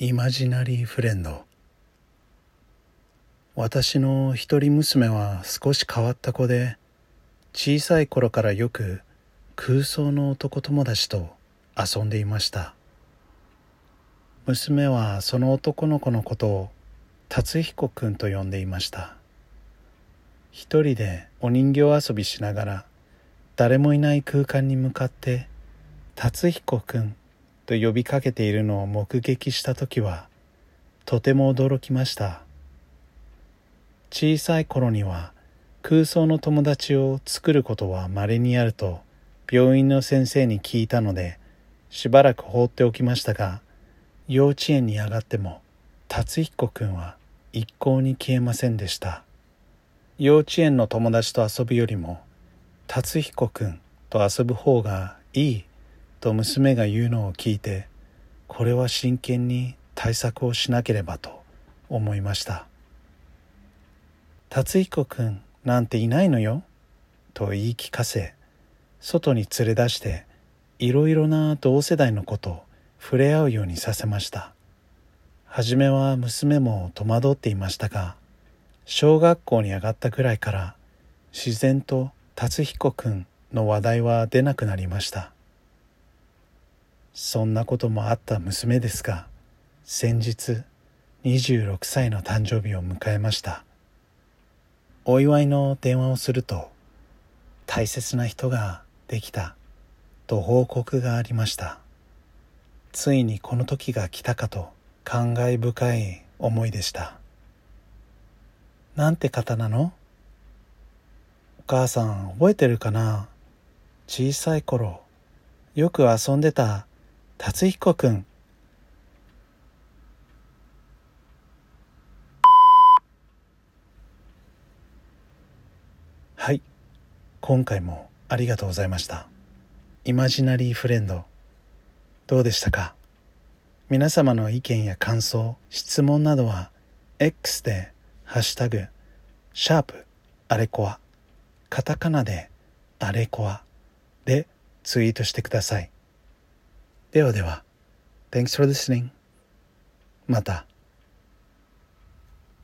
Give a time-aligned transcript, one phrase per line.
[0.00, 1.44] イマジナリーフレンド
[3.56, 6.76] 私の一人娘は少し変わった子で
[7.52, 9.00] 小さい頃からよく
[9.56, 11.30] 空想の男友達と
[11.76, 12.74] 遊んでいました。
[14.46, 16.70] 娘はその男の子のことを
[17.28, 19.16] 達彦くんと呼んでいました。
[20.52, 22.84] 一人でお人形遊びしながら
[23.56, 25.48] 誰もいない空間に向かって
[26.14, 27.16] 達彦くん
[27.68, 30.26] と呼びかけているのを目撃した時は
[31.04, 32.40] とても驚きました。
[34.10, 35.32] 小さい頃には
[35.82, 39.00] 空想の友達を作ることは稀にあると
[39.52, 41.38] 病院の先生に聞いたので
[41.90, 43.60] しばらく放っておきましたが
[44.28, 45.60] 幼稚園に上がっても
[46.08, 47.16] 達彦くんは
[47.52, 49.24] 一向に消えませんでした。
[50.18, 52.18] 幼稚園の友達と遊ぶよりも
[52.86, 53.78] 達彦くん
[54.08, 55.64] と遊ぶ方がいい
[56.20, 57.86] と娘が言うのを聞いて
[58.46, 61.42] これは真剣に対策をしなければと
[61.88, 62.66] 思いました。
[64.48, 66.62] 達彦くんなんていないのよ
[67.34, 68.34] と言い聞かせ
[69.00, 70.24] 外に連れ出して
[70.78, 72.62] いろいろな同世代の子と
[72.98, 74.52] 触れ合うようにさせました。
[75.44, 78.16] 初めは娘も戸惑っていましたが
[78.84, 80.74] 小学校に上がったくらいから
[81.32, 85.32] 自然と達彦くんの話題は出なくなりました。
[87.20, 89.26] そんなこともあった娘ですが
[89.82, 90.62] 先日
[91.24, 93.64] 26歳の誕生日を迎えました。
[95.04, 96.70] お祝いの電話をすると
[97.66, 99.56] 大切な人ができた
[100.28, 101.80] と報告がありました。
[102.92, 104.68] ついにこの時が来たかと
[105.02, 107.18] 感慨深い思いでした。
[108.94, 109.92] なんて方なの？
[111.58, 113.26] お母さん覚えてるかな？
[114.06, 115.00] 小さい頃
[115.74, 116.84] よく遊んでた
[117.38, 118.26] 達彦くん。
[126.34, 126.60] はい。
[127.40, 129.28] 今回もありがとうございました。
[130.04, 131.24] イマジナリーフレンド。
[132.26, 132.96] どうでしたか？
[133.88, 136.72] 皆様の意見や感想質問などは
[137.20, 137.92] X で
[138.26, 138.84] 「ハッシュタグ
[139.54, 140.04] シャープ
[140.48, 140.98] あれこわ」
[141.70, 142.50] カタカナで
[142.98, 143.62] 「あれこわ」
[144.26, 144.48] で
[144.82, 145.90] ツイートしてください。
[147.10, 147.64] ではでは。
[148.30, 149.08] Thanks for listening.
[150.26, 150.66] また。